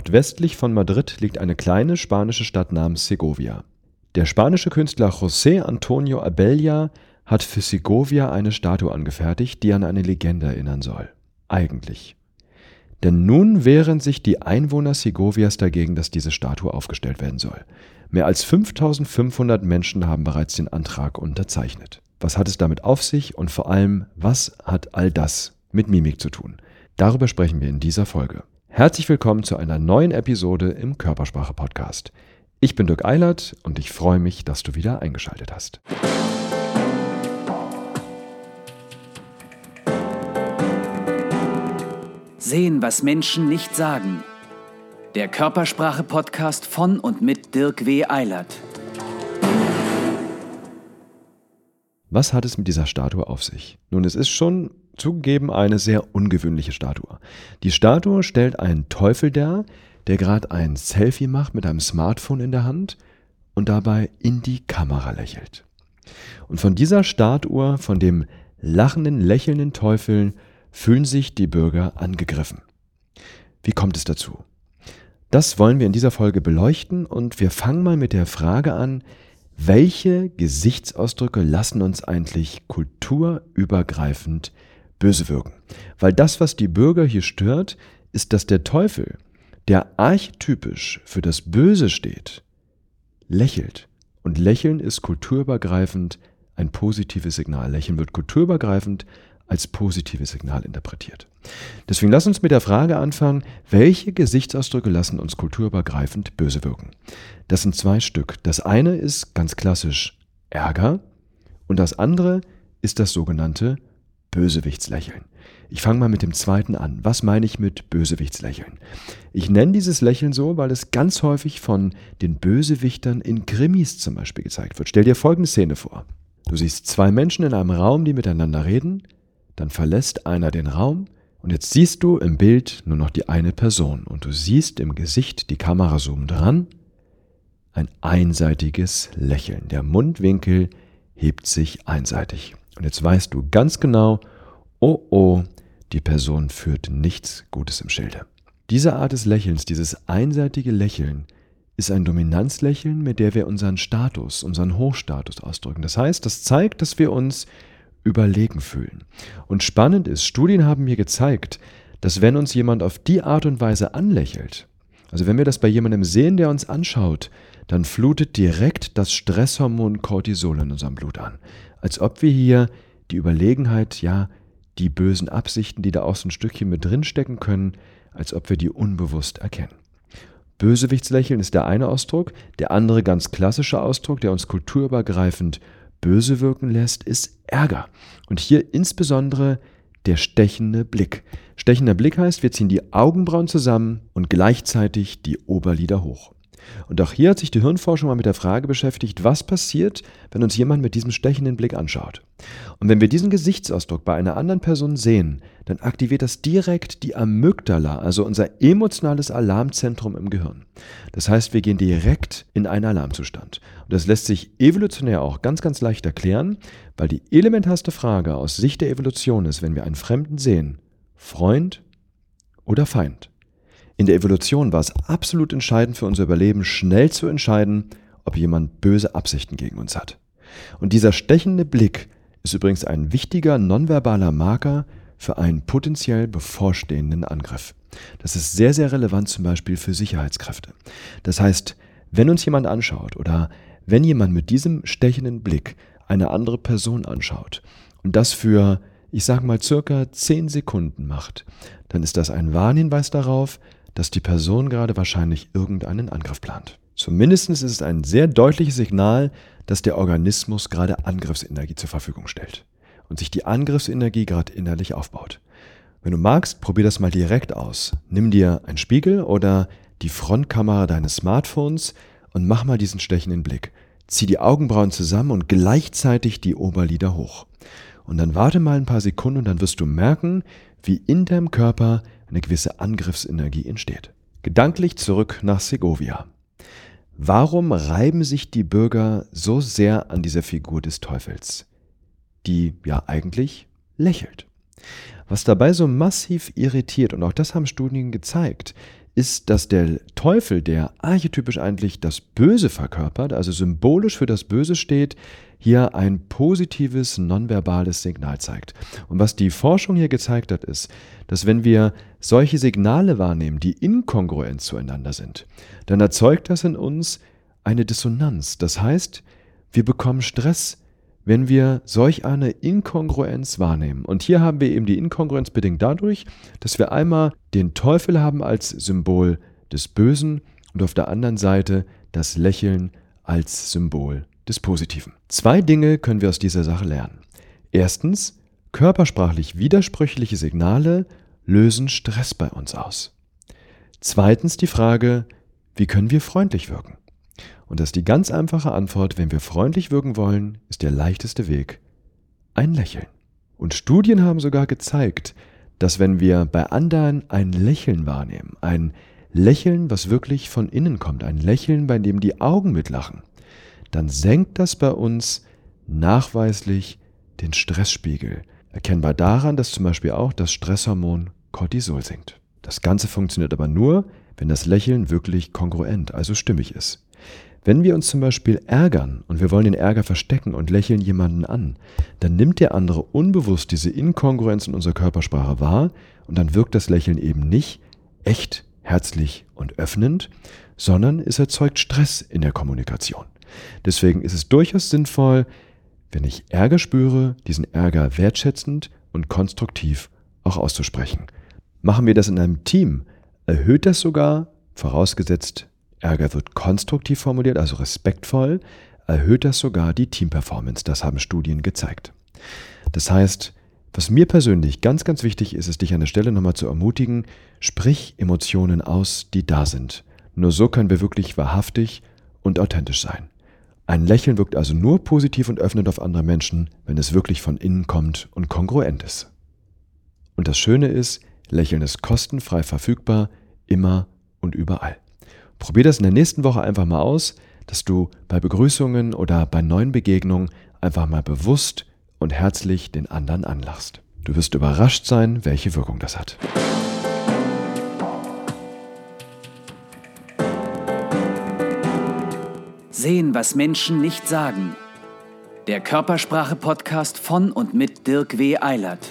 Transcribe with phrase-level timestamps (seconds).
[0.00, 3.64] Nordwestlich von Madrid liegt eine kleine spanische Stadt namens Segovia.
[4.14, 6.90] Der spanische Künstler José Antonio Abella
[7.26, 11.10] hat für Segovia eine Statue angefertigt, die an eine Legende erinnern soll.
[11.48, 12.16] Eigentlich.
[13.02, 17.62] Denn nun wehren sich die Einwohner Segovias dagegen, dass diese Statue aufgestellt werden soll.
[18.08, 22.00] Mehr als 5500 Menschen haben bereits den Antrag unterzeichnet.
[22.20, 26.22] Was hat es damit auf sich und vor allem, was hat all das mit Mimik
[26.22, 26.56] zu tun?
[26.96, 28.44] Darüber sprechen wir in dieser Folge.
[28.80, 32.12] Herzlich willkommen zu einer neuen Episode im Körpersprache Podcast.
[32.60, 35.82] Ich bin Dirk Eilert und ich freue mich, dass du wieder eingeschaltet hast.
[42.38, 44.24] Sehen, was Menschen nicht sagen.
[45.14, 48.06] Der Körpersprache Podcast von und mit Dirk W.
[48.06, 48.62] Eilert.
[52.08, 53.78] Was hat es mit dieser Statue auf sich?
[53.90, 57.18] Nun, es ist schon zugegeben eine sehr ungewöhnliche Statue.
[57.62, 59.64] Die Statue stellt einen Teufel dar,
[60.06, 62.96] der gerade ein Selfie macht mit einem Smartphone in der Hand
[63.54, 65.64] und dabei in die Kamera lächelt.
[66.48, 68.26] Und von dieser Statue, von dem
[68.60, 70.34] lachenden, lächelnden Teufel,
[70.70, 72.62] fühlen sich die Bürger angegriffen.
[73.62, 74.44] Wie kommt es dazu?
[75.30, 79.04] Das wollen wir in dieser Folge beleuchten und wir fangen mal mit der Frage an,
[79.56, 84.52] welche Gesichtsausdrücke lassen uns eigentlich kulturübergreifend
[85.00, 85.52] böse wirken?
[85.98, 87.76] Weil das, was die Bürger hier stört,
[88.12, 89.18] ist, dass der Teufel,
[89.66, 92.44] der archetypisch für das Böse steht,
[93.28, 93.88] lächelt.
[94.22, 96.20] Und Lächeln ist kulturübergreifend
[96.54, 97.70] ein positives Signal.
[97.70, 99.06] Lächeln wird kulturübergreifend
[99.50, 101.26] als positives Signal interpretiert.
[101.88, 106.90] Deswegen lass uns mit der Frage anfangen, welche Gesichtsausdrücke lassen uns kulturübergreifend böse wirken?
[107.48, 108.36] Das sind zwei Stück.
[108.44, 110.16] Das eine ist ganz klassisch
[110.50, 111.00] Ärger
[111.66, 112.42] und das andere
[112.82, 113.76] ist das sogenannte
[114.30, 115.24] Bösewichtslächeln.
[115.68, 116.98] Ich fange mal mit dem zweiten an.
[117.02, 118.78] Was meine ich mit Bösewichtslächeln?
[119.32, 124.16] Ich nenne dieses Lächeln so, weil es ganz häufig von den Bösewichtern in Krimis zum
[124.16, 124.88] Beispiel gezeigt wird.
[124.88, 126.06] Stell dir folgende Szene vor.
[126.48, 129.02] Du siehst zwei Menschen in einem Raum, die miteinander reden
[129.60, 131.06] dann verlässt einer den Raum
[131.42, 134.94] und jetzt siehst du im Bild nur noch die eine Person und du siehst im
[134.94, 136.66] Gesicht, die Kamera zoomt dran,
[137.72, 139.68] ein einseitiges Lächeln.
[139.68, 140.70] Der Mundwinkel
[141.14, 142.56] hebt sich einseitig.
[142.80, 144.20] Und jetzt weißt du ganz genau,
[144.78, 145.42] oh oh,
[145.92, 148.24] die Person führt nichts Gutes im Schilde.
[148.70, 151.26] Diese Art des Lächelns, dieses einseitige Lächeln,
[151.76, 155.82] ist ein Dominanzlächeln, mit der wir unseren Status, unseren Hochstatus ausdrücken.
[155.82, 157.44] Das heißt, das zeigt, dass wir uns
[158.02, 159.04] überlegen fühlen.
[159.46, 161.60] Und spannend ist, Studien haben mir gezeigt,
[162.00, 164.68] dass wenn uns jemand auf die Art und Weise anlächelt,
[165.12, 167.30] also wenn wir das bei jemandem sehen, der uns anschaut,
[167.70, 171.38] dann flutet direkt das Stresshormon Cortisol in unserem Blut an.
[171.80, 172.68] Als ob wir hier
[173.12, 174.28] die Überlegenheit, ja,
[174.78, 177.74] die bösen Absichten, die da auch so ein Stückchen mit drinstecken können,
[178.10, 179.70] als ob wir die unbewusst erkennen.
[180.58, 185.60] Bösewichtslächeln ist der eine Ausdruck, der andere ganz klassische Ausdruck, der uns kulturübergreifend
[186.00, 187.88] böse wirken lässt, ist Ärger.
[188.28, 189.60] Und hier insbesondere
[190.06, 191.22] der stechende Blick.
[191.54, 196.32] Stechender Blick heißt, wir ziehen die Augenbrauen zusammen und gleichzeitig die Oberlider hoch.
[196.88, 200.42] Und auch hier hat sich die Hirnforschung mal mit der Frage beschäftigt, was passiert, wenn
[200.42, 202.22] uns jemand mit diesem stechenden Blick anschaut.
[202.78, 207.14] Und wenn wir diesen Gesichtsausdruck bei einer anderen Person sehen, dann aktiviert das direkt die
[207.14, 210.64] Amygdala, also unser emotionales Alarmzentrum im Gehirn.
[211.12, 213.60] Das heißt, wir gehen direkt in einen Alarmzustand.
[213.84, 216.58] Und das lässt sich evolutionär auch ganz, ganz leicht erklären,
[216.96, 220.78] weil die elementarste Frage aus Sicht der Evolution ist, wenn wir einen Fremden sehen,
[221.16, 221.82] Freund
[222.64, 223.29] oder Feind.
[224.00, 227.90] In der Evolution war es absolut entscheidend für unser Überleben, schnell zu entscheiden,
[228.24, 230.16] ob jemand böse Absichten gegen uns hat.
[230.78, 232.08] Und dieser stechende Blick
[232.42, 234.86] ist übrigens ein wichtiger nonverbaler Marker
[235.18, 237.74] für einen potenziell bevorstehenden Angriff.
[238.20, 240.72] Das ist sehr, sehr relevant zum Beispiel für Sicherheitskräfte.
[241.22, 241.76] Das heißt,
[242.10, 243.50] wenn uns jemand anschaut oder
[243.84, 245.76] wenn jemand mit diesem stechenden Blick
[246.08, 247.60] eine andere Person anschaut
[248.02, 248.80] und das für,
[249.12, 251.44] ich sage mal, circa 10 Sekunden macht,
[251.88, 253.60] dann ist das ein Warnhinweis darauf,
[253.94, 256.78] dass die Person gerade wahrscheinlich irgendeinen Angriff plant.
[256.94, 259.30] Zumindest ist es ein sehr deutliches Signal,
[259.66, 262.64] dass der Organismus gerade Angriffsenergie zur Verfügung stellt
[263.08, 265.40] und sich die Angriffsenergie gerade innerlich aufbaut.
[266.02, 267.92] Wenn du magst, probier das mal direkt aus.
[268.08, 269.68] Nimm dir einen Spiegel oder
[270.02, 271.94] die Frontkamera deines Smartphones
[272.32, 273.72] und mach mal diesen stechenden Blick.
[274.06, 277.46] Zieh die Augenbrauen zusammen und gleichzeitig die Oberlider hoch.
[278.04, 280.42] Und dann warte mal ein paar Sekunden und dann wirst du merken,
[280.82, 284.12] wie in deinem Körper eine gewisse Angriffsenergie entsteht.
[284.42, 286.26] Gedanklich zurück nach Segovia.
[287.16, 291.66] Warum reiben sich die Bürger so sehr an dieser Figur des Teufels,
[292.46, 293.66] die ja eigentlich
[293.98, 294.46] lächelt?
[295.28, 298.74] Was dabei so massiv irritiert, und auch das haben Studien gezeigt,
[299.20, 304.76] ist, dass der Teufel, der archetypisch eigentlich das Böse verkörpert, also symbolisch für das Böse
[304.76, 305.14] steht,
[305.58, 308.72] hier ein positives nonverbales Signal zeigt.
[309.08, 310.88] Und was die Forschung hier gezeigt hat, ist,
[311.26, 315.46] dass wenn wir solche Signale wahrnehmen, die inkongruent zueinander sind,
[315.84, 317.20] dann erzeugt das in uns
[317.62, 318.56] eine Dissonanz.
[318.56, 319.22] Das heißt,
[319.70, 320.78] wir bekommen Stress,
[321.24, 324.04] wenn wir solch eine Inkongruenz wahrnehmen.
[324.04, 326.24] Und hier haben wir eben die Inkongruenz bedingt dadurch,
[326.60, 329.38] dass wir einmal den Teufel haben als Symbol
[329.72, 330.40] des Bösen
[330.74, 332.90] und auf der anderen Seite das Lächeln
[333.22, 335.12] als Symbol des Positiven.
[335.28, 337.20] Zwei Dinge können wir aus dieser Sache lernen.
[337.70, 338.40] Erstens,
[338.72, 341.06] körpersprachlich widersprüchliche Signale
[341.46, 343.16] lösen Stress bei uns aus.
[344.00, 345.26] Zweitens die Frage,
[345.76, 346.96] wie können wir freundlich wirken?
[347.66, 351.48] Und das ist die ganz einfache Antwort, wenn wir freundlich wirken wollen, ist der leichteste
[351.48, 351.80] Weg
[352.54, 353.06] ein Lächeln.
[353.56, 355.34] Und Studien haben sogar gezeigt,
[355.78, 358.92] dass wenn wir bei anderen ein Lächeln wahrnehmen, ein
[359.32, 363.22] Lächeln, was wirklich von innen kommt, ein Lächeln, bei dem die Augen mitlachen,
[363.90, 365.44] dann senkt das bei uns
[365.86, 366.98] nachweislich
[367.40, 368.42] den Stressspiegel.
[368.70, 372.40] Erkennbar daran, dass zum Beispiel auch das Stresshormon Cortisol sinkt.
[372.62, 374.04] Das Ganze funktioniert aber nur,
[374.36, 377.04] wenn das Lächeln wirklich kongruent, also stimmig ist.
[377.64, 381.44] Wenn wir uns zum Beispiel ärgern und wir wollen den Ärger verstecken und lächeln jemanden
[381.44, 381.76] an,
[382.20, 385.90] dann nimmt der andere unbewusst diese Inkongruenz in unserer Körpersprache wahr
[386.26, 387.80] und dann wirkt das Lächeln eben nicht
[388.24, 390.30] echt, herzlich und öffnend,
[390.76, 393.26] sondern es erzeugt Stress in der Kommunikation.
[393.84, 395.46] Deswegen ist es durchaus sinnvoll,
[396.12, 400.10] wenn ich Ärger spüre, diesen Ärger wertschätzend und konstruktiv
[400.44, 401.26] auch auszusprechen.
[401.82, 403.02] Machen wir das in einem Team,
[403.46, 405.69] erhöht das sogar, vorausgesetzt
[406.00, 408.60] Ärger wird konstruktiv formuliert, also respektvoll,
[409.06, 410.84] erhöht das sogar die Teamperformance.
[410.84, 412.12] Das haben Studien gezeigt.
[412.92, 413.52] Das heißt,
[413.92, 417.26] was mir persönlich ganz, ganz wichtig ist, ist dich an der Stelle nochmal zu ermutigen,
[417.58, 420.04] sprich Emotionen aus, die da sind.
[420.34, 422.02] Nur so können wir wirklich wahrhaftig
[422.42, 423.28] und authentisch sein.
[423.86, 427.56] Ein Lächeln wirkt also nur positiv und öffnend auf andere Menschen, wenn es wirklich von
[427.56, 429.32] innen kommt und kongruent ist.
[430.36, 433.28] Und das Schöne ist, Lächeln ist kostenfrei verfügbar,
[433.66, 434.06] immer
[434.40, 434.96] und überall.
[435.60, 437.36] Probier das in der nächsten Woche einfach mal aus,
[437.66, 441.84] dass du bei Begrüßungen oder bei neuen Begegnungen einfach mal bewusst
[442.18, 444.00] und herzlich den anderen anlachst.
[444.24, 446.38] Du wirst überrascht sein, welche Wirkung das hat.
[452.90, 454.74] Sehen, was Menschen nicht sagen.
[455.66, 458.56] Der Körpersprache-Podcast von und mit Dirk W.
[458.58, 459.10] Eilert.